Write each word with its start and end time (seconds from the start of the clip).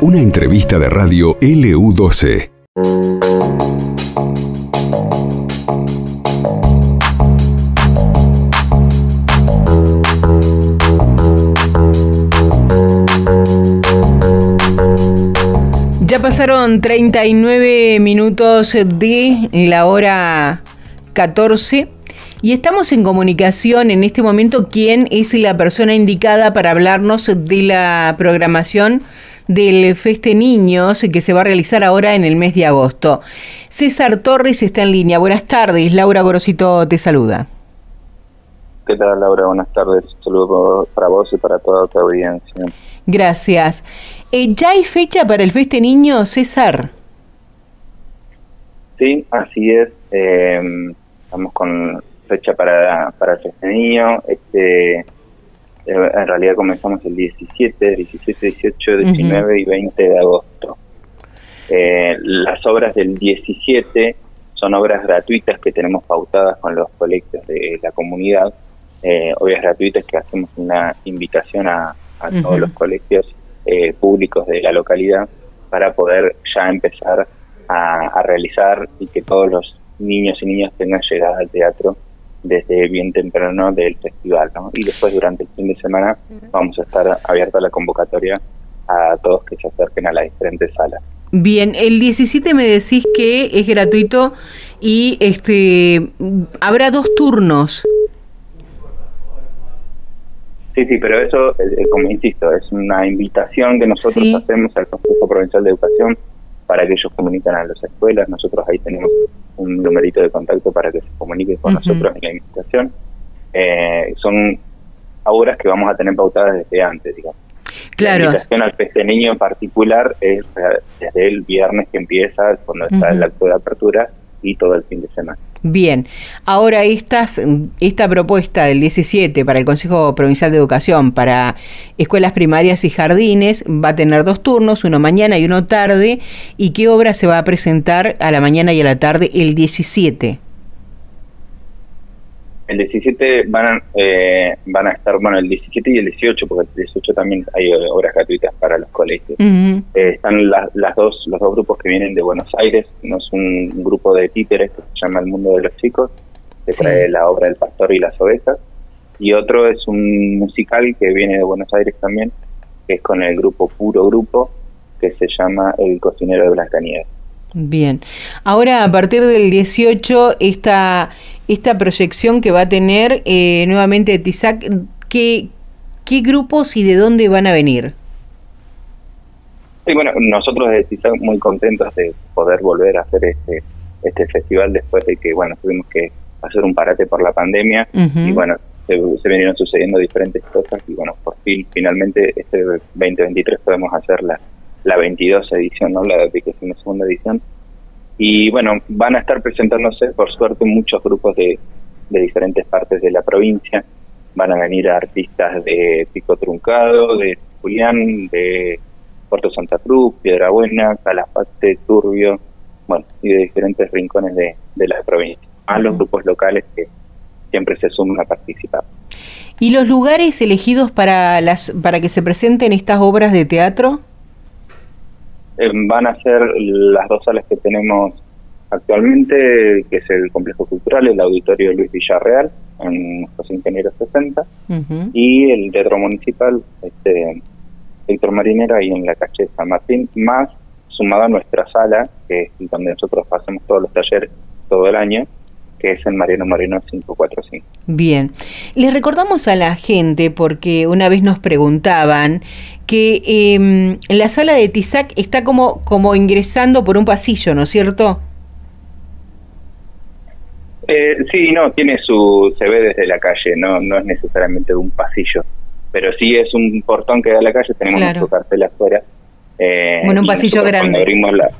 Una 0.00 0.20
entrevista 0.20 0.78
de 0.78 0.88
radio 0.90 1.38
LU12. 1.40 2.50
Ya 16.00 16.18
pasaron 16.18 16.80
39 16.80 18.00
minutos 18.00 18.72
de 18.72 19.48
la 19.52 19.86
hora 19.86 20.62
14 21.12 21.88
y 22.42 22.52
estamos 22.52 22.90
en 22.90 23.04
comunicación 23.04 23.92
en 23.92 24.02
este 24.02 24.20
momento. 24.20 24.68
¿Quién 24.68 25.06
es 25.12 25.32
la 25.32 25.56
persona 25.56 25.94
indicada 25.94 26.52
para 26.52 26.72
hablarnos 26.72 27.30
de 27.32 27.62
la 27.62 28.16
programación 28.18 29.02
del 29.46 29.94
Feste 29.94 30.34
Niños 30.34 31.04
que 31.12 31.20
se 31.20 31.32
va 31.32 31.42
a 31.42 31.44
realizar 31.44 31.84
ahora 31.84 32.16
en 32.16 32.24
el 32.24 32.34
mes 32.34 32.56
de 32.56 32.66
agosto? 32.66 33.20
César 33.68 34.18
Torres 34.18 34.64
está 34.64 34.82
en 34.82 34.90
línea. 34.90 35.20
Buenas 35.20 35.44
tardes. 35.44 35.94
Laura 35.94 36.22
Gorosito 36.22 36.86
te 36.88 36.98
saluda. 36.98 37.46
¿Qué 38.88 38.96
tal, 38.96 39.20
Laura? 39.20 39.46
Buenas 39.46 39.72
tardes. 39.72 40.04
Un 40.04 40.24
saludo 40.24 40.88
para 40.92 41.06
vos 41.06 41.28
y 41.32 41.36
para 41.36 41.60
toda 41.60 41.86
tu 41.86 42.00
audiencia. 42.00 42.66
Gracias. 43.06 43.84
Eh, 44.32 44.52
¿Ya 44.52 44.70
hay 44.70 44.82
fecha 44.82 45.24
para 45.24 45.44
el 45.44 45.52
Feste 45.52 45.80
Niño, 45.80 46.26
César? 46.26 46.90
Sí, 48.98 49.24
así 49.30 49.70
es. 49.70 49.90
Eh, 50.10 50.92
estamos 51.24 51.52
con 51.52 52.02
fecha 52.36 52.54
para, 52.54 53.10
para 53.18 53.34
el 53.34 53.40
Feste 53.40 53.66
Niño. 53.66 54.22
Este, 54.26 55.00
eh, 55.00 55.04
en 55.86 56.26
realidad 56.26 56.54
comenzamos 56.54 57.04
el 57.04 57.16
17, 57.16 57.96
17, 57.96 58.46
18, 58.46 58.96
19 58.98 59.60
y 59.60 59.64
20 59.64 60.02
de 60.02 60.18
agosto. 60.18 60.76
Eh, 61.68 62.16
las 62.20 62.64
obras 62.66 62.94
del 62.94 63.14
17 63.16 64.16
son 64.54 64.74
obras 64.74 65.02
gratuitas 65.02 65.58
que 65.58 65.72
tenemos 65.72 66.04
pautadas 66.04 66.58
con 66.60 66.74
los 66.74 66.88
colegios 66.98 67.46
de 67.46 67.78
la 67.82 67.90
comunidad, 67.92 68.52
eh, 69.02 69.32
obras 69.38 69.62
gratuitas 69.62 70.04
que 70.04 70.16
hacemos 70.16 70.50
una 70.56 70.94
invitación 71.04 71.66
a, 71.66 71.94
a 72.20 72.30
todos 72.42 72.58
los 72.60 72.70
colegios 72.72 73.26
eh, 73.66 73.92
públicos 73.92 74.46
de 74.46 74.60
la 74.60 74.72
localidad 74.72 75.28
para 75.70 75.92
poder 75.92 76.36
ya 76.54 76.68
empezar 76.68 77.26
a, 77.68 78.22
realizar 78.22 78.88
y 78.98 79.06
que 79.06 79.22
todos 79.22 79.50
los 79.50 79.76
niños 79.98 80.38
y 80.42 80.46
niñas 80.46 80.72
tengan 80.76 81.00
llegada 81.08 81.38
al 81.38 81.48
teatro 81.48 81.96
desde 82.42 82.88
bien 82.88 83.12
temprano 83.12 83.72
del 83.72 83.96
festival. 83.96 84.50
¿no? 84.54 84.70
Y 84.74 84.84
después 84.84 85.12
durante 85.12 85.44
el 85.44 85.48
fin 85.56 85.68
de 85.68 85.76
semana 85.76 86.16
vamos 86.50 86.78
a 86.78 86.82
estar 86.82 87.06
abierta 87.28 87.60
la 87.60 87.70
convocatoria 87.70 88.40
a 88.88 89.16
todos 89.22 89.44
que 89.44 89.56
se 89.56 89.68
acerquen 89.68 90.06
a 90.06 90.12
las 90.12 90.24
diferentes 90.24 90.72
salas. 90.74 91.02
Bien, 91.30 91.72
el 91.74 91.98
17 91.98 92.52
me 92.52 92.64
decís 92.64 93.06
que 93.14 93.58
es 93.58 93.66
gratuito 93.66 94.34
y 94.80 95.16
este 95.20 96.10
habrá 96.60 96.90
dos 96.90 97.14
turnos. 97.14 97.86
Sí, 100.74 100.86
sí, 100.86 100.98
pero 100.98 101.20
eso, 101.20 101.50
eh, 101.52 101.86
como 101.90 102.10
insisto, 102.10 102.50
es 102.52 102.70
una 102.72 103.06
invitación 103.06 103.78
que 103.78 103.86
nosotros 103.86 104.42
hacemos 104.42 104.76
al 104.76 104.86
Consejo 104.86 105.28
Provincial 105.28 105.64
de 105.64 105.70
Educación 105.70 106.18
para 106.66 106.86
que 106.86 106.92
ellos 106.94 107.12
comuniquen 107.14 107.54
a 107.54 107.64
las 107.64 107.82
escuelas. 107.82 108.28
Nosotros 108.28 108.66
ahí 108.68 108.78
tenemos 108.78 109.10
un 109.62 109.82
numerito 109.82 110.20
de 110.20 110.30
contacto 110.30 110.72
para 110.72 110.90
que 110.90 111.00
se 111.00 111.06
comuniquen 111.18 111.56
con 111.56 111.74
nosotros 111.74 112.14
en 112.16 112.20
la 112.22 112.32
invitación. 112.32 112.92
Eh, 113.52 114.14
son 114.16 114.58
obras 115.24 115.56
que 115.58 115.68
vamos 115.68 115.90
a 115.90 115.96
tener 115.96 116.14
pautadas 116.14 116.56
desde 116.56 116.82
antes, 116.82 117.14
digamos. 117.14 117.36
Claro. 117.96 118.18
La 118.18 118.24
invitación 118.26 118.62
al 118.62 118.72
Feste 118.72 119.04
Niño 119.04 119.32
en 119.32 119.38
particular 119.38 120.16
es 120.20 120.44
desde 121.00 121.28
el 121.28 121.42
viernes 121.42 121.88
que 121.90 121.98
empieza, 121.98 122.56
cuando 122.64 122.86
está 122.86 123.10
el 123.10 123.22
acto 123.22 123.46
de 123.46 123.54
apertura, 123.54 124.10
y 124.42 124.56
todo 124.56 124.74
el 124.74 124.84
fin 124.84 125.02
de 125.02 125.08
semana. 125.14 125.38
Bien, 125.64 126.08
ahora 126.44 126.82
estas, 126.82 127.40
esta 127.78 128.08
propuesta 128.08 128.64
del 128.64 128.80
17 128.80 129.44
para 129.44 129.60
el 129.60 129.64
Consejo 129.64 130.14
Provincial 130.16 130.50
de 130.50 130.56
Educación 130.56 131.12
para 131.12 131.54
escuelas 131.98 132.32
primarias 132.32 132.84
y 132.84 132.90
jardines 132.90 133.64
va 133.68 133.90
a 133.90 133.96
tener 133.96 134.24
dos 134.24 134.42
turnos, 134.42 134.82
uno 134.82 134.98
mañana 134.98 135.38
y 135.38 135.44
uno 135.44 135.66
tarde. 135.66 136.18
¿Y 136.56 136.70
qué 136.70 136.88
obra 136.88 137.14
se 137.14 137.28
va 137.28 137.38
a 137.38 137.44
presentar 137.44 138.16
a 138.18 138.32
la 138.32 138.40
mañana 138.40 138.72
y 138.72 138.80
a 138.80 138.84
la 138.84 138.98
tarde 138.98 139.30
el 139.34 139.54
17? 139.54 140.40
El 142.68 142.78
17 142.78 143.44
van 143.48 143.66
a, 143.66 143.82
eh, 143.94 144.54
van 144.66 144.86
a 144.86 144.92
estar, 144.92 145.18
bueno, 145.20 145.38
el 145.38 145.48
17 145.48 145.90
y 145.90 145.98
el 145.98 146.06
18, 146.06 146.46
porque 146.46 146.68
el 146.70 146.84
18 146.84 147.12
también 147.12 147.44
hay 147.54 147.70
obras 147.90 148.14
gratuitas 148.14 148.54
para 148.54 148.78
los 148.78 148.88
colegios. 148.90 149.38
Eh, 149.38 149.84
están 149.94 150.48
las 150.48 150.96
dos, 150.96 151.24
los 151.26 151.40
dos 151.40 151.54
grupos 151.54 151.78
que 151.78 151.88
vienen 151.88 152.14
de 152.14 152.22
Buenos 152.22 152.48
Aires. 152.58 152.86
Uno 153.02 153.16
es 153.18 153.32
un 153.32 153.82
grupo 153.82 154.14
de 154.14 154.28
títeres 154.28 154.70
que 154.70 154.82
se 154.82 155.06
llama 155.06 155.20
El 155.20 155.26
Mundo 155.26 155.56
de 155.56 155.62
los 155.64 155.76
Chicos, 155.76 156.10
que 156.64 156.72
trae 156.72 157.08
la 157.08 157.26
obra 157.28 157.48
El 157.48 157.56
Pastor 157.56 157.92
y 157.92 157.98
las 157.98 158.18
Ovejas. 158.20 158.58
Y 159.18 159.32
otro 159.32 159.68
es 159.68 159.86
un 159.86 160.38
musical 160.38 160.96
que 160.98 161.12
viene 161.12 161.38
de 161.38 161.44
Buenos 161.44 161.72
Aires 161.74 161.94
también, 162.00 162.32
que 162.86 162.94
es 162.94 163.02
con 163.02 163.22
el 163.22 163.36
grupo 163.36 163.68
Puro 163.68 164.06
Grupo, 164.06 164.50
que 165.00 165.12
se 165.12 165.26
llama 165.38 165.74
El 165.78 166.00
Cocinero 166.00 166.44
de 166.44 166.50
Blancanieves. 166.50 167.06
Bien. 167.54 168.00
Ahora, 168.44 168.84
a 168.84 168.90
partir 168.90 169.24
del 169.24 169.50
18, 169.50 170.36
esta, 170.40 171.10
esta 171.48 171.78
proyección 171.78 172.40
que 172.40 172.50
va 172.50 172.62
a 172.62 172.68
tener 172.68 173.22
eh, 173.24 173.64
nuevamente 173.66 174.18
TISAC, 174.18 174.70
¿qué, 175.08 175.48
¿qué 176.04 176.20
grupos 176.20 176.76
y 176.76 176.84
de 176.84 176.96
dónde 176.96 177.28
van 177.28 177.46
a 177.46 177.52
venir? 177.52 177.94
Sí, 179.86 179.94
bueno, 179.94 180.12
nosotros 180.16 180.70
de 180.70 180.84
TISAC 180.84 181.20
muy 181.20 181.38
contentos 181.38 181.94
de 181.94 182.12
poder 182.34 182.60
volver 182.62 182.96
a 182.96 183.02
hacer 183.02 183.24
este, 183.24 183.62
este 184.02 184.26
festival 184.28 184.72
después 184.72 185.04
de 185.06 185.16
que, 185.16 185.34
bueno, 185.34 185.56
tuvimos 185.60 185.86
que 185.88 186.10
hacer 186.42 186.62
un 186.62 186.74
parate 186.74 187.06
por 187.06 187.22
la 187.22 187.32
pandemia 187.32 187.88
y, 187.92 188.32
bueno, 188.32 188.56
se, 188.86 188.94
se, 188.94 189.28
vinieron 189.28 189.56
sucediendo 189.56 189.98
diferentes 189.98 190.42
cosas 190.44 190.82
y, 190.88 190.94
bueno, 190.94 191.14
por 191.22 191.36
fin, 191.44 191.66
finalmente, 191.72 192.32
este 192.36 192.62
2023 192.94 193.60
podemos 193.60 193.92
hacer 193.94 194.22
la 194.22 194.38
la 194.84 194.96
22 194.96 195.52
edición, 195.52 195.92
¿no? 195.92 196.02
la 196.04 196.18
segunda 196.76 197.06
edición. 197.06 197.40
Y 198.24 198.52
bueno, 198.52 198.74
van 198.86 199.16
a 199.16 199.18
estar 199.18 199.42
presentándose, 199.42 200.12
por 200.14 200.30
suerte, 200.30 200.64
muchos 200.64 201.02
grupos 201.02 201.34
de, 201.34 201.58
de 202.08 202.20
diferentes 202.20 202.64
partes 202.66 203.02
de 203.02 203.10
la 203.10 203.20
provincia. 203.20 203.84
Van 204.36 204.52
a 204.52 204.60
venir 204.60 204.88
artistas 204.88 205.64
de 205.64 206.06
Pico 206.12 206.36
Truncado, 206.36 207.16
de 207.16 207.36
Julián, 207.60 208.28
de 208.28 208.78
Puerto 209.28 209.50
Santa 209.50 209.76
Cruz, 209.78 210.14
Piedra 210.22 210.50
Buena, 210.50 210.94
Calafate, 211.02 211.80
Turbio, 211.84 212.38
bueno, 212.86 213.04
y 213.22 213.30
de 213.30 213.38
diferentes 213.38 213.90
rincones 213.90 214.36
de, 214.36 214.54
de 214.76 214.86
la 214.86 215.02
provincia. 215.02 215.48
A 215.66 215.80
los 215.80 215.96
grupos 215.96 216.24
locales 216.24 216.64
que 216.76 216.86
siempre 217.50 217.76
se 217.78 217.90
suman 217.90 218.20
a 218.20 218.24
participar. 218.24 218.84
¿Y 219.58 219.72
los 219.72 219.88
lugares 219.88 220.40
elegidos 220.40 220.92
para, 220.92 221.40
las, 221.40 221.74
para 221.82 222.00
que 222.00 222.08
se 222.08 222.22
presenten 222.22 222.72
estas 222.72 223.00
obras 223.00 223.32
de 223.32 223.46
teatro? 223.46 223.98
Eh, 225.62 225.70
van 225.72 226.08
a 226.08 226.14
ser 226.22 226.40
las 226.58 227.08
dos 227.08 227.22
salas 227.24 227.44
que 227.48 227.56
tenemos 227.56 228.12
actualmente, 228.70 229.84
que 229.88 229.98
es 229.98 230.10
el 230.10 230.28
Complejo 230.32 230.66
Cultural, 230.66 231.06
el 231.06 231.20
Auditorio 231.20 231.72
Luis 231.72 231.92
Villarreal, 231.92 232.50
en 232.80 233.28
los 233.38 233.50
Ingenieros 233.50 233.94
60, 233.96 234.42
y 235.12 235.52
el 235.52 235.70
Teatro 235.70 235.98
Municipal, 235.98 236.60
este, 236.82 237.42
Víctor 238.08 238.32
Marinera, 238.32 238.78
ahí 238.78 238.90
en 238.90 239.06
la 239.06 239.14
calle 239.14 239.48
San 239.56 239.68
Martín, 239.68 240.08
más 240.16 240.50
sumado 240.88 241.22
a 241.22 241.28
nuestra 241.28 241.64
sala, 241.68 242.10
que 242.26 242.50
es 242.58 242.70
donde 242.70 242.90
nosotros 242.90 243.24
hacemos 243.30 243.62
todos 243.68 243.82
los 243.82 243.92
talleres 243.92 244.30
todo 244.68 244.88
el 244.88 244.96
año, 244.96 245.26
que 245.78 245.92
es 245.92 246.06
en 246.06 246.16
Mariano 246.16 246.46
Moreno 246.46 246.80
545. 246.80 247.66
Bien, 247.86 248.32
les 248.74 248.92
recordamos 248.92 249.48
a 249.48 249.56
la 249.56 249.74
gente, 249.74 250.30
porque 250.30 250.86
una 250.86 251.08
vez 251.08 251.22
nos 251.22 251.38
preguntaban, 251.38 252.40
que 252.92 253.22
eh, 253.26 253.96
la 254.10 254.28
sala 254.28 254.52
de 254.52 254.68
Tizac 254.68 255.14
está 255.16 255.44
como, 255.44 255.82
como 255.82 256.14
ingresando 256.14 256.84
por 256.84 256.98
un 256.98 257.06
pasillo, 257.06 257.54
¿no 257.54 257.62
es 257.62 257.70
cierto? 257.70 258.20
Eh, 260.86 261.16
sí, 261.30 261.52
no, 261.52 261.72
tiene 261.72 261.96
su, 261.96 262.54
se 262.58 262.68
ve 262.68 262.82
desde 262.82 263.06
la 263.06 263.18
calle, 263.18 263.56
no, 263.56 263.80
no 263.80 263.96
es 263.96 264.04
necesariamente 264.04 264.74
un 264.74 264.90
pasillo, 264.90 265.42
pero 265.90 266.12
sí 266.18 266.36
es 266.36 266.52
un 266.52 266.82
portón 266.82 267.22
que 267.22 267.32
da 267.32 267.38
a 267.38 267.42
la 267.42 267.54
calle, 267.54 267.72
tenemos 267.78 267.98
claro. 267.98 268.20
nuestro 268.20 268.38
cartel 268.38 268.62
afuera. 268.64 269.02
Eh, 269.58 270.02
bueno, 270.04 270.20
un 270.20 270.26
pasillo 270.26 270.62
grande. 270.62 270.80
Cuando 270.82 270.98
abrimos, 270.98 271.32
la, 271.32 271.50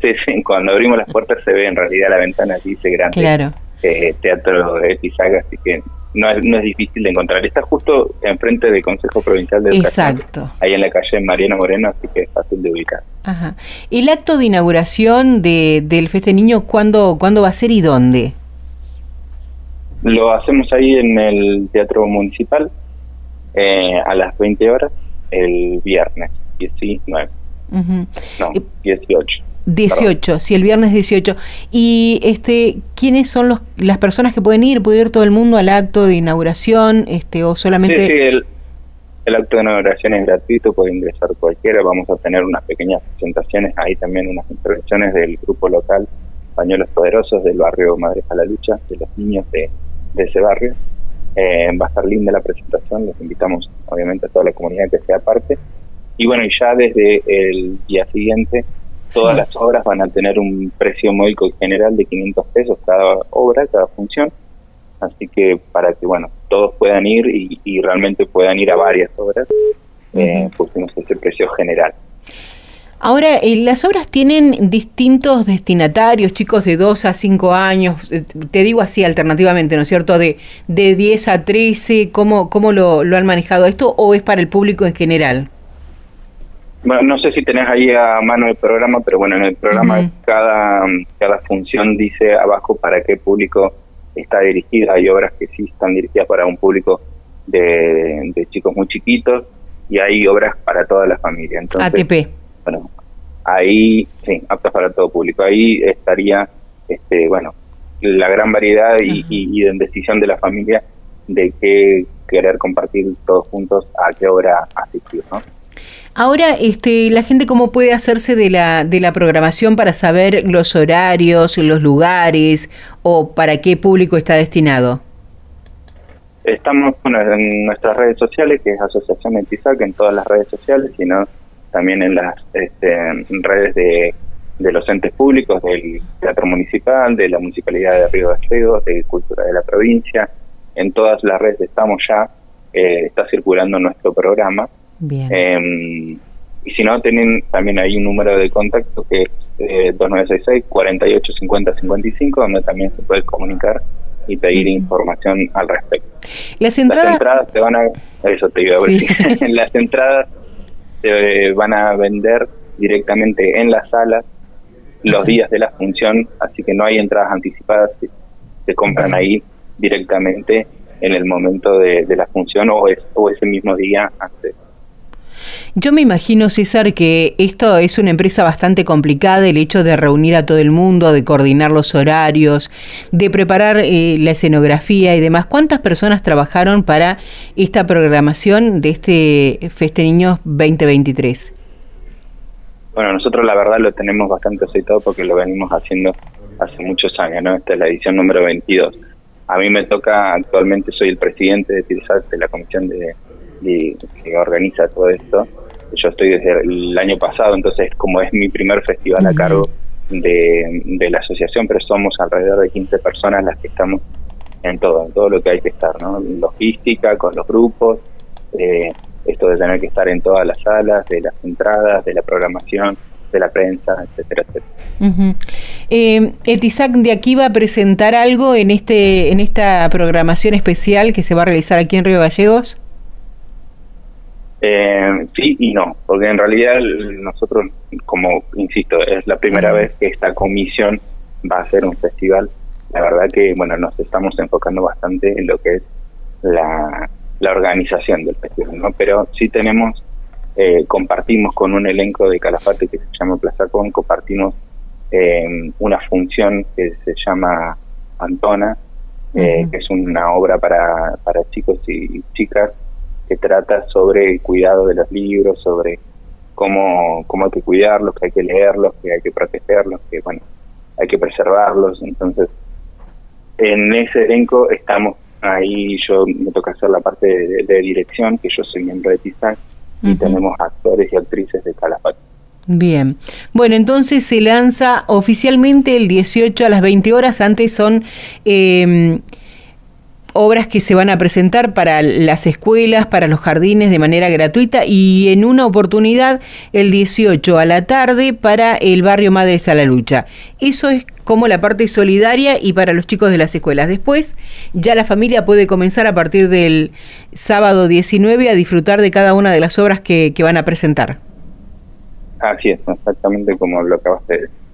sí, 0.24 0.42
cuando 0.42 0.72
abrimos 0.72 0.96
las 0.96 1.10
puertas 1.10 1.36
se 1.44 1.52
ve 1.52 1.66
en 1.66 1.76
realidad 1.76 2.08
la 2.08 2.16
ventana, 2.16 2.56
dice 2.64 2.88
grande. 2.88 3.20
Claro 3.20 3.52
eh, 3.82 4.14
teatro 4.20 4.74
de 4.74 4.96
Tizaga, 4.96 5.40
así 5.40 5.56
que 5.64 5.82
no 6.14 6.30
es, 6.30 6.44
no 6.44 6.58
es 6.58 6.64
difícil 6.64 7.02
de 7.02 7.10
encontrar. 7.10 7.44
Está 7.46 7.62
justo 7.62 8.14
enfrente 8.22 8.70
del 8.70 8.82
Consejo 8.82 9.22
Provincial 9.22 9.62
de 9.62 9.70
Educación. 9.70 10.08
Exacto. 10.08 10.50
Ahí 10.60 10.72
en 10.74 10.80
la 10.80 10.90
calle 10.90 11.20
Mariano 11.22 11.56
Moreno, 11.56 11.88
así 11.90 12.08
que 12.14 12.22
es 12.22 12.30
fácil 12.30 12.62
de 12.62 12.70
ubicar. 12.70 13.00
Ajá. 13.24 13.54
¿El 13.90 14.08
acto 14.08 14.38
de 14.38 14.46
inauguración 14.46 15.42
de, 15.42 15.82
del 15.84 16.08
Feste 16.08 16.32
Niño 16.32 16.62
cuándo, 16.62 17.16
cuándo 17.18 17.42
va 17.42 17.48
a 17.48 17.52
ser 17.52 17.70
y 17.70 17.80
dónde? 17.80 18.32
Lo 20.02 20.32
hacemos 20.32 20.72
ahí 20.72 20.94
en 20.94 21.18
el 21.18 21.68
Teatro 21.72 22.06
Municipal 22.06 22.70
eh, 23.54 23.98
a 24.06 24.14
las 24.14 24.36
20 24.38 24.70
horas 24.70 24.92
el 25.30 25.80
viernes 25.84 26.30
19. 26.58 27.28
No, 27.70 28.52
18. 28.82 29.47
18, 29.66 30.40
sí, 30.40 30.54
el 30.54 30.62
viernes 30.62 30.92
18. 30.92 31.36
¿Y 31.70 32.20
este 32.22 32.78
quiénes 32.94 33.28
son 33.28 33.48
los, 33.48 33.62
las 33.76 33.98
personas 33.98 34.34
que 34.34 34.40
pueden 34.40 34.62
ir? 34.62 34.82
¿Puede 34.82 35.00
ir 35.00 35.10
todo 35.10 35.24
el 35.24 35.30
mundo 35.30 35.56
al 35.56 35.68
acto 35.68 36.06
de 36.06 36.16
inauguración 36.16 37.04
este 37.08 37.44
o 37.44 37.54
solamente...? 37.54 38.06
Sí, 38.06 38.12
el, 38.12 38.44
el, 39.26 39.34
acto 39.34 39.56
de 39.56 39.62
inauguración 39.62 40.14
es 40.14 40.26
gratuito, 40.26 40.72
puede 40.72 40.94
ingresar 40.94 41.28
cualquiera. 41.38 41.82
Vamos 41.82 42.08
a 42.10 42.16
tener 42.16 42.42
unas 42.44 42.64
pequeñas 42.64 43.02
presentaciones, 43.02 43.74
ahí 43.76 43.94
también 43.96 44.28
unas 44.28 44.50
intervenciones 44.50 45.12
del 45.14 45.36
grupo 45.42 45.68
local 45.68 46.08
Pañuelos 46.54 46.88
Poderosos 46.88 47.44
del 47.44 47.56
barrio 47.56 47.96
Madres 47.96 48.24
a 48.30 48.34
la 48.34 48.44
Lucha, 48.44 48.80
de 48.88 48.96
los 48.96 49.08
niños 49.16 49.48
de, 49.52 49.70
de 50.14 50.22
ese 50.24 50.40
barrio. 50.40 50.74
Eh, 51.36 51.70
va 51.80 51.86
a 51.86 51.88
estar 51.88 52.04
linda 52.04 52.32
la 52.32 52.40
presentación, 52.40 53.06
los 53.06 53.20
invitamos 53.20 53.70
obviamente 53.86 54.26
a 54.26 54.28
toda 54.28 54.46
la 54.46 54.52
comunidad 54.52 54.90
que 54.90 54.98
sea 55.00 55.20
parte. 55.20 55.56
Y 56.16 56.26
bueno, 56.26 56.44
y 56.44 56.50
ya 56.58 56.74
desde 56.74 57.22
el 57.26 57.78
día 57.86 58.04
siguiente 58.06 58.64
Todas 59.12 59.36
las 59.36 59.56
obras 59.56 59.84
van 59.84 60.02
a 60.02 60.08
tener 60.08 60.38
un 60.38 60.70
precio 60.76 61.12
módico 61.12 61.48
general 61.58 61.96
de 61.96 62.04
500 62.04 62.46
pesos 62.48 62.78
cada 62.84 63.18
obra, 63.30 63.66
cada 63.66 63.86
función. 63.88 64.30
Así 65.00 65.28
que 65.28 65.60
para 65.72 65.94
que, 65.94 66.06
bueno, 66.06 66.28
todos 66.48 66.74
puedan 66.78 67.06
ir 67.06 67.26
y, 67.26 67.80
realmente 67.80 68.26
puedan 68.26 68.58
ir 68.58 68.70
a 68.70 68.76
varias 68.76 69.10
obras, 69.16 69.46
eh, 70.14 70.48
pusimos 70.56 70.90
ese 70.96 71.16
precio 71.16 71.48
general. 71.50 71.94
Ahora, 73.00 73.36
eh, 73.36 73.54
las 73.54 73.84
obras 73.84 74.08
tienen 74.08 74.70
distintos 74.70 75.46
destinatarios, 75.46 76.32
chicos 76.32 76.64
de 76.64 76.76
2 76.76 77.04
a 77.04 77.14
5 77.14 77.54
años, 77.54 78.10
eh, 78.10 78.24
te 78.50 78.64
digo 78.64 78.80
así 78.80 79.04
alternativamente, 79.04 79.76
¿no 79.76 79.82
es 79.82 79.88
cierto? 79.88 80.18
De, 80.18 80.36
de 80.66 80.96
10 80.96 81.28
a 81.28 81.44
13, 81.44 82.10
¿cómo, 82.10 82.50
cómo 82.50 82.72
lo, 82.72 83.04
lo 83.04 83.16
han 83.16 83.24
manejado 83.24 83.66
esto 83.66 83.94
o 83.96 84.14
es 84.14 84.22
para 84.22 84.40
el 84.40 84.48
público 84.48 84.84
en 84.84 84.96
general? 84.96 85.48
Bueno, 86.84 87.02
no 87.02 87.18
sé 87.18 87.32
si 87.32 87.42
tenés 87.42 87.68
ahí 87.68 87.90
a 87.90 88.20
mano 88.22 88.48
el 88.48 88.56
programa, 88.56 89.00
pero 89.04 89.18
bueno, 89.18 89.36
en 89.36 89.44
el 89.44 89.56
programa 89.56 90.10
cada, 90.24 90.82
cada 91.18 91.38
función 91.40 91.96
dice 91.96 92.34
abajo 92.34 92.76
para 92.76 93.02
qué 93.02 93.16
público 93.16 93.72
está 94.14 94.40
dirigida. 94.40 94.94
Hay 94.94 95.08
obras 95.08 95.32
que 95.38 95.46
sí 95.48 95.64
están 95.64 95.94
dirigidas 95.94 96.26
para 96.26 96.46
un 96.46 96.56
público 96.56 97.00
de, 97.46 98.32
chicos 98.50 98.74
muy 98.76 98.86
chiquitos 98.86 99.44
y 99.88 99.98
hay 99.98 100.26
obras 100.26 100.56
para 100.64 100.86
toda 100.86 101.06
la 101.06 101.18
familia. 101.18 101.60
Entonces, 101.60 102.00
ATP. 102.00 102.28
Bueno, 102.64 102.90
ahí, 103.44 104.04
sí, 104.04 104.42
aptas 104.48 104.72
para 104.72 104.90
todo 104.90 105.08
público. 105.08 105.42
Ahí 105.42 105.80
estaría, 105.82 106.48
este 106.88 107.26
bueno, 107.28 107.54
la 108.00 108.28
gran 108.28 108.52
variedad 108.52 108.96
y, 109.02 109.24
y, 109.28 109.62
y 109.62 109.78
decisión 109.78 110.20
de 110.20 110.26
la 110.28 110.36
familia 110.36 110.82
de 111.26 111.52
qué 111.60 112.06
querer 112.28 112.58
compartir 112.58 113.06
todos 113.26 113.48
juntos 113.48 113.86
a 113.96 114.12
qué 114.12 114.28
hora 114.28 114.66
asistir, 114.74 115.22
¿no? 115.30 115.40
Ahora, 116.14 116.54
este, 116.60 117.10
la 117.10 117.22
gente 117.22 117.46
cómo 117.46 117.70
puede 117.70 117.92
hacerse 117.92 118.34
de 118.34 118.50
la, 118.50 118.84
de 118.84 118.98
la 118.98 119.12
programación 119.12 119.76
para 119.76 119.92
saber 119.92 120.42
los 120.50 120.74
horarios, 120.74 121.56
los 121.58 121.80
lugares 121.80 122.70
o 123.02 123.34
para 123.34 123.58
qué 123.58 123.76
público 123.76 124.16
está 124.16 124.34
destinado. 124.34 125.00
Estamos 126.42 126.96
en 127.04 127.66
nuestras 127.66 127.96
redes 127.96 128.18
sociales, 128.18 128.60
que 128.64 128.72
es 128.72 128.80
Asociación 128.80 129.36
Etizac, 129.36 129.80
en 129.80 129.92
todas 129.92 130.14
las 130.14 130.26
redes 130.26 130.48
sociales, 130.48 130.90
sino 130.96 131.24
también 131.70 132.02
en 132.02 132.16
las 132.16 132.34
este, 132.52 132.96
redes 133.42 133.74
de, 133.76 134.14
de 134.58 134.72
los 134.72 134.88
entes 134.88 135.12
públicos, 135.12 135.62
del 135.62 136.02
Teatro 136.20 136.46
Municipal, 136.46 137.14
de 137.14 137.28
la 137.28 137.38
Municipalidad 137.38 137.92
de 137.92 138.08
Río 138.08 138.30
Gallegos, 138.30 138.84
de 138.86 139.04
Cultura 139.04 139.44
de 139.44 139.52
la 139.52 139.62
Provincia. 139.62 140.28
En 140.74 140.90
todas 140.92 141.22
las 141.22 141.40
redes 141.40 141.60
estamos 141.60 142.02
ya, 142.08 142.28
eh, 142.72 143.06
está 143.06 143.24
circulando 143.28 143.78
nuestro 143.78 144.12
programa 144.12 144.68
Em, 145.00 146.18
y 146.64 146.70
si 146.72 146.82
no, 146.82 147.00
tienen 147.00 147.42
también 147.50 147.78
hay 147.78 147.96
un 147.96 148.04
número 148.04 148.36
de 148.36 148.50
contacto 148.50 149.04
que 149.08 149.22
es 149.22 149.28
eh, 149.58 149.92
2966 149.92 150.64
4850 150.68 151.80
55, 151.80 152.40
donde 152.40 152.62
también 152.62 152.90
se 152.94 153.02
puede 153.02 153.22
comunicar 153.22 153.80
y 154.26 154.36
pedir 154.36 154.68
información 154.68 155.48
al 155.54 155.68
respecto. 155.68 156.18
Las 156.58 156.78
entradas, 156.78 157.18
se 157.52 157.60
van 157.60 157.76
a 157.76 157.84
eso 158.24 158.48
te 158.50 158.62
iba 158.62 158.76
a 158.76 158.80
decir. 158.80 159.08
las 159.54 159.74
entradas 159.74 160.28
se 161.00 161.52
van 161.52 161.72
a 161.72 161.96
vender 161.96 162.48
directamente 162.76 163.60
en 163.60 163.70
las 163.70 163.88
salas 163.88 164.24
los 165.04 165.24
días 165.24 165.48
de 165.50 165.60
la 165.60 165.70
función, 165.70 166.28
así 166.40 166.62
que 166.62 166.74
no 166.74 166.84
hay 166.84 166.98
entradas 166.98 167.32
anticipadas, 167.32 167.90
se, 168.00 168.08
se 168.66 168.74
compran 168.74 169.14
ahí 169.14 169.42
directamente 169.78 170.66
en 171.00 171.12
el 171.12 171.24
momento 171.24 171.78
de, 171.78 172.04
la 172.16 172.26
función 172.26 172.68
o, 172.70 172.88
es, 172.88 172.98
o 173.14 173.30
ese 173.30 173.46
mismo 173.46 173.76
día 173.76 174.10
antes 174.18 174.54
yo 175.80 175.92
me 175.92 176.00
imagino, 176.00 176.48
César, 176.48 176.92
que 176.92 177.36
esto 177.38 177.78
es 177.78 177.98
una 177.98 178.10
empresa 178.10 178.42
bastante 178.42 178.84
complicada, 178.84 179.46
el 179.46 179.56
hecho 179.56 179.84
de 179.84 179.96
reunir 179.96 180.34
a 180.34 180.44
todo 180.44 180.58
el 180.58 180.72
mundo, 180.72 181.12
de 181.12 181.22
coordinar 181.22 181.70
los 181.70 181.94
horarios, 181.94 182.68
de 183.12 183.30
preparar 183.30 183.76
eh, 183.76 184.16
la 184.18 184.32
escenografía 184.32 185.14
y 185.14 185.20
demás. 185.20 185.46
¿Cuántas 185.46 185.78
personas 185.78 186.22
trabajaron 186.22 186.82
para 186.82 187.18
esta 187.54 187.86
programación 187.86 188.80
de 188.80 188.88
este 188.88 189.58
Feste 189.70 190.02
Niños 190.02 190.40
2023? 190.44 191.54
Bueno, 192.94 193.12
nosotros 193.12 193.46
la 193.46 193.54
verdad 193.54 193.78
lo 193.78 193.92
tenemos 193.92 194.28
bastante 194.28 194.64
aceitado 194.64 194.98
porque 195.00 195.24
lo 195.24 195.36
venimos 195.36 195.70
haciendo 195.70 196.10
hace 196.58 196.82
muchos 196.82 197.16
años, 197.20 197.44
¿no? 197.44 197.54
Esta 197.54 197.74
es 197.74 197.78
la 197.78 197.86
edición 197.86 198.16
número 198.16 198.42
22. 198.42 198.98
A 199.46 199.58
mí 199.58 199.70
me 199.70 199.84
toca, 199.84 200.34
actualmente 200.34 200.90
soy 200.90 201.10
el 201.10 201.18
presidente 201.18 201.72
de 201.72 201.82
de 201.82 202.38
la 202.38 202.48
comisión 202.48 202.88
de 202.88 203.14
que 203.62 204.36
organiza 204.36 204.88
todo 204.88 205.08
esto. 205.08 205.46
Yo 205.94 206.08
estoy 206.08 206.30
desde 206.30 206.60
el 206.62 206.96
año 206.98 207.16
pasado, 207.16 207.54
entonces 207.54 207.90
como 207.96 208.20
es 208.20 208.32
mi 208.32 208.48
primer 208.48 208.82
festival 208.82 209.26
a 209.26 209.34
cargo 209.34 209.68
de, 210.10 211.08
la 211.10 211.18
asociación, 211.18 211.66
pero 211.66 211.80
somos 211.80 212.14
alrededor 212.18 212.60
de 212.60 212.70
15 212.70 212.98
personas 212.98 213.44
las 213.44 213.58
que 213.58 213.68
estamos 213.68 214.00
en 214.62 214.78
todo, 214.78 215.06
en 215.06 215.12
todo 215.12 215.28
lo 215.28 215.42
que 215.42 215.50
hay 215.50 215.60
que 215.60 215.68
estar, 215.68 216.00
¿no? 216.00 216.20
Logística, 216.20 217.16
con 217.16 217.34
los 217.34 217.46
grupos, 217.46 217.98
eh, 218.58 218.90
esto 219.26 219.48
de 219.48 219.56
tener 219.56 219.80
que 219.80 219.86
estar 219.86 220.08
en 220.08 220.20
todas 220.20 220.46
las 220.46 220.58
salas, 220.60 221.06
de 221.06 221.20
las 221.20 221.34
entradas, 221.44 222.04
de 222.04 222.14
la 222.14 222.22
programación, 222.22 222.96
de 223.30 223.38
la 223.38 223.50
prensa, 223.50 223.94
etcétera, 224.04 224.42
etcétera. 224.48 225.34
Eh, 225.90 226.32
Etisac 226.44 226.92
de 226.92 227.12
aquí 227.12 227.34
va 227.34 227.46
a 227.46 227.52
presentar 227.52 228.14
algo 228.14 228.54
en 228.54 228.70
este 228.70 229.30
en 229.30 229.40
esta 229.40 229.88
programación 229.90 230.54
especial 230.54 231.12
que 231.12 231.22
se 231.22 231.34
va 231.34 231.42
a 231.42 231.44
realizar 231.44 231.78
aquí 231.78 231.96
en 231.96 232.04
Río 232.04 232.20
Gallegos. 232.20 232.78
Eh, 234.60 235.26
sí 235.36 235.56
y 235.58 235.72
no, 235.72 235.96
porque 236.04 236.28
en 236.28 236.38
realidad 236.38 236.80
nosotros, 237.20 237.66
como 238.04 238.42
insisto, 238.54 239.00
es 239.06 239.26
la 239.26 239.36
primera 239.36 239.72
vez 239.72 239.92
que 240.00 240.08
esta 240.08 240.34
comisión 240.34 241.00
va 241.50 241.60
a 241.60 241.70
ser 241.70 241.84
un 241.84 241.96
festival. 241.96 242.50
La 242.92 243.02
verdad 243.02 243.28
que, 243.32 243.54
bueno, 243.54 243.76
nos 243.76 243.98
estamos 244.00 244.36
enfocando 244.38 244.82
bastante 244.82 245.32
en 245.38 245.46
lo 245.46 245.58
que 245.58 245.76
es 245.76 245.82
la, 246.42 247.08
organización 247.40 248.24
del 248.24 248.34
festival, 248.34 248.78
¿no? 248.78 248.90
Pero 248.92 249.28
sí 249.38 249.48
tenemos, 249.48 250.02
eh, 250.56 250.84
compartimos 250.88 251.54
con 251.54 251.72
un 251.72 251.86
elenco 251.86 252.28
de 252.28 252.40
Calafate 252.40 252.88
que 252.88 252.98
se 252.98 253.04
llama 253.18 253.36
Plaza 253.36 253.68
Con, 253.68 253.92
compartimos 253.92 254.54
eh, 255.12 255.70
una 255.78 256.00
función 256.08 256.66
que 256.74 256.94
se 257.04 257.14
llama 257.24 257.78
Antona, 258.18 258.76
eh, 259.34 259.68
que 259.70 259.76
es 259.76 259.88
una 259.90 260.32
obra 260.32 260.58
para, 260.58 261.16
para 261.22 261.48
chicos 261.50 261.78
y 261.86 262.22
chicas 262.32 262.72
que 263.28 263.36
trata 263.36 263.86
sobre 263.88 264.32
el 264.32 264.40
cuidado 264.40 264.86
de 264.86 264.94
los 264.94 265.10
libros, 265.12 265.60
sobre 265.62 265.98
cómo, 266.54 267.24
cómo 267.26 267.44
hay 267.44 267.50
que 267.50 267.62
cuidarlos, 267.62 268.14
que 268.14 268.26
hay 268.26 268.32
que 268.32 268.42
leerlos, 268.42 268.94
que 269.02 269.12
hay 269.12 269.20
que 269.20 269.30
protegerlos, 269.30 270.00
que 270.10 270.20
bueno, 270.20 270.40
hay 270.98 271.06
que 271.06 271.18
preservarlos. 271.18 272.02
Entonces, 272.02 272.48
en 273.58 273.94
ese 273.94 274.24
elenco 274.24 274.70
estamos 274.70 275.16
ahí, 275.40 275.96
yo 276.08 276.24
me 276.26 276.50
toca 276.52 276.72
hacer 276.72 276.90
la 276.90 277.00
parte 277.00 277.26
de, 277.26 277.80
dirección, 277.80 278.38
que 278.38 278.48
yo 278.56 278.64
soy 278.64 278.84
miembro 278.84 279.10
de 279.10 279.18
TISAC, 279.18 279.58
y 280.02 280.14
tenemos 280.14 280.54
actores 280.58 281.12
y 281.12 281.16
actrices 281.16 281.62
de 281.64 281.74
Calafate. 281.74 282.18
Bien. 282.66 283.16
Bueno, 283.52 283.74
entonces 283.74 284.26
se 284.26 284.40
lanza 284.40 285.04
oficialmente 285.06 285.96
el 285.96 286.06
18 286.06 286.66
a 286.66 286.68
las 286.68 286.82
20 286.82 287.14
horas. 287.14 287.40
Antes 287.40 287.72
son 287.72 288.04
eh, 288.44 289.20
obras 290.38 290.68
que 290.68 290.80
se 290.80 290.94
van 290.94 291.10
a 291.10 291.18
presentar 291.18 291.74
para 291.74 292.00
las 292.00 292.46
escuelas, 292.46 293.06
para 293.06 293.26
los 293.26 293.40
jardines 293.40 293.90
de 293.90 293.98
manera 293.98 294.30
gratuita 294.30 294.84
y 294.86 295.30
en 295.30 295.44
una 295.44 295.66
oportunidad 295.66 296.40
el 296.72 296.92
18 296.92 297.58
a 297.58 297.64
la 297.64 297.86
tarde 297.86 298.32
para 298.34 298.76
el 298.76 299.02
barrio 299.02 299.32
Madres 299.32 299.66
a 299.68 299.74
la 299.74 299.84
Lucha. 299.84 300.26
Eso 300.60 300.90
es 300.90 301.04
como 301.24 301.48
la 301.48 301.60
parte 301.60 301.88
solidaria 301.88 302.56
y 302.62 302.72
para 302.72 302.92
los 302.92 303.04
chicos 303.04 303.32
de 303.32 303.38
las 303.38 303.52
escuelas. 303.52 303.88
Después 303.88 304.36
ya 304.74 304.94
la 304.94 305.02
familia 305.02 305.44
puede 305.44 305.66
comenzar 305.66 306.06
a 306.06 306.14
partir 306.14 306.48
del 306.48 306.92
sábado 307.32 307.88
19 307.88 308.48
a 308.48 308.54
disfrutar 308.54 309.00
de 309.00 309.10
cada 309.10 309.34
una 309.34 309.50
de 309.50 309.58
las 309.58 309.76
obras 309.80 310.00
que, 310.00 310.32
van 310.38 310.56
a 310.56 310.64
presentar. 310.64 311.18
Así 312.38 312.70
es, 312.70 312.78
exactamente 312.86 313.58
como 313.58 313.82
lo 313.82 313.96
acabaste 313.96 314.34
de 314.34 314.40
decir. 314.42 314.67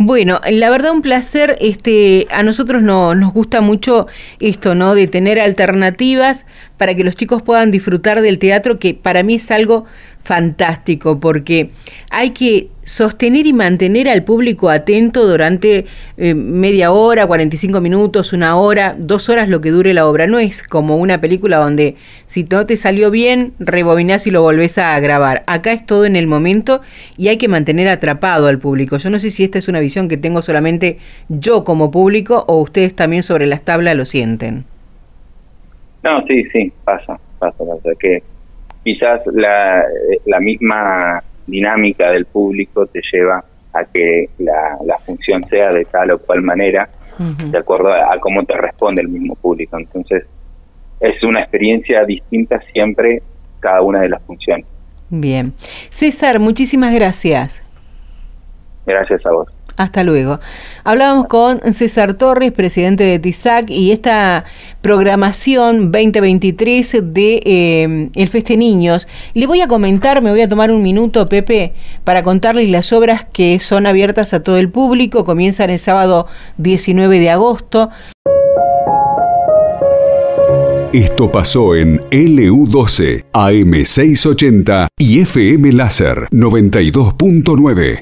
Bueno, 0.00 0.40
la 0.48 0.70
verdad 0.70 0.92
un 0.92 1.02
placer, 1.02 1.58
este, 1.60 2.28
a 2.30 2.44
nosotros 2.44 2.82
no, 2.82 3.16
nos 3.16 3.32
gusta 3.32 3.60
mucho 3.60 4.06
esto, 4.38 4.76
¿no? 4.76 4.94
De 4.94 5.08
tener 5.08 5.40
alternativas 5.40 6.46
para 6.76 6.94
que 6.94 7.02
los 7.02 7.16
chicos 7.16 7.42
puedan 7.42 7.72
disfrutar 7.72 8.22
del 8.22 8.38
teatro, 8.38 8.78
que 8.78 8.94
para 8.94 9.24
mí 9.24 9.34
es 9.34 9.50
algo 9.50 9.86
fantástico, 10.28 11.20
porque 11.20 11.70
hay 12.10 12.30
que 12.32 12.68
sostener 12.82 13.46
y 13.46 13.54
mantener 13.54 14.10
al 14.10 14.24
público 14.24 14.68
atento 14.68 15.26
durante 15.26 15.86
eh, 16.18 16.34
media 16.34 16.92
hora, 16.92 17.26
45 17.26 17.80
minutos, 17.80 18.34
una 18.34 18.56
hora, 18.56 18.94
dos 18.98 19.30
horas 19.30 19.48
lo 19.48 19.62
que 19.62 19.70
dure 19.70 19.94
la 19.94 20.06
obra. 20.06 20.26
No 20.26 20.38
es 20.38 20.62
como 20.62 20.98
una 20.98 21.22
película 21.22 21.56
donde 21.56 21.96
si 22.26 22.44
no 22.44 22.66
te 22.66 22.76
salió 22.76 23.10
bien, 23.10 23.54
rebobinás 23.58 24.26
y 24.26 24.30
lo 24.30 24.42
volvés 24.42 24.76
a 24.76 25.00
grabar. 25.00 25.44
Acá 25.46 25.72
es 25.72 25.86
todo 25.86 26.04
en 26.04 26.14
el 26.14 26.26
momento 26.26 26.82
y 27.16 27.28
hay 27.28 27.38
que 27.38 27.48
mantener 27.48 27.88
atrapado 27.88 28.48
al 28.48 28.58
público. 28.58 28.98
Yo 28.98 29.08
no 29.08 29.18
sé 29.18 29.30
si 29.30 29.44
esta 29.44 29.56
es 29.56 29.66
una 29.68 29.80
visión 29.80 30.08
que 30.08 30.18
tengo 30.18 30.42
solamente 30.42 30.98
yo 31.30 31.64
como 31.64 31.90
público 31.90 32.44
o 32.48 32.60
ustedes 32.60 32.94
también 32.94 33.22
sobre 33.22 33.46
las 33.46 33.62
tablas 33.62 33.96
lo 33.96 34.04
sienten. 34.04 34.66
No, 36.02 36.22
sí, 36.26 36.44
sí, 36.52 36.70
pasa, 36.84 37.18
pasa, 37.38 37.64
pasa. 37.64 37.90
Que 37.98 38.22
quizás 38.84 39.20
la, 39.32 39.84
la 40.26 40.40
misma 40.40 41.22
dinámica 41.46 42.10
del 42.10 42.26
público 42.26 42.86
te 42.86 43.00
lleva 43.12 43.44
a 43.72 43.84
que 43.84 44.28
la, 44.38 44.76
la 44.84 44.98
función 44.98 45.42
sea 45.44 45.70
de 45.72 45.84
tal 45.84 46.10
o 46.12 46.18
cual 46.18 46.42
manera, 46.42 46.88
de 47.18 47.58
acuerdo 47.58 47.92
a, 47.92 48.16
cómo 48.20 48.44
te 48.44 48.56
responde 48.56 49.02
el 49.02 49.08
mismo 49.08 49.34
público. 49.34 49.76
Entonces, 49.76 50.24
es 51.00 51.22
una 51.24 51.40
experiencia 51.40 52.04
distinta 52.04 52.60
siempre 52.72 53.22
cada 53.58 53.82
una 53.82 54.00
de 54.02 54.08
las 54.08 54.22
funciones. 54.22 54.66
Bien. 55.10 55.52
César, 55.90 56.38
muchísimas 56.38 56.94
gracias. 56.94 57.62
Gracias 58.86 59.24
a 59.26 59.30
vos. 59.32 59.57
Hasta 59.78 60.02
luego. 60.02 60.40
Hablábamos 60.82 61.26
con 61.26 61.60
César 61.72 62.14
Torres, 62.14 62.50
presidente 62.50 63.04
de 63.04 63.20
TISAC, 63.20 63.70
y 63.70 63.92
esta 63.92 64.44
programación 64.82 65.92
2023 65.92 66.96
de 67.04 67.40
eh, 67.44 68.10
El 68.12 68.28
Feste 68.28 68.56
Niños. 68.56 69.06
Le 69.34 69.46
voy 69.46 69.60
a 69.60 69.68
comentar, 69.68 70.20
me 70.20 70.30
voy 70.30 70.40
a 70.40 70.48
tomar 70.48 70.72
un 70.72 70.82
minuto, 70.82 71.26
Pepe, 71.26 71.74
para 72.02 72.24
contarles 72.24 72.68
las 72.70 72.92
obras 72.92 73.24
que 73.32 73.60
son 73.60 73.86
abiertas 73.86 74.34
a 74.34 74.42
todo 74.42 74.58
el 74.58 74.68
público. 74.68 75.24
Comienzan 75.24 75.70
el 75.70 75.78
sábado 75.78 76.26
19 76.56 77.20
de 77.20 77.30
agosto. 77.30 77.90
Esto 80.92 81.30
pasó 81.30 81.76
en 81.76 82.00
LU12, 82.10 83.26
AM680 83.32 84.86
y 84.98 85.20
FM 85.20 85.72
Láser 85.72 86.26
92.9. 86.32 87.96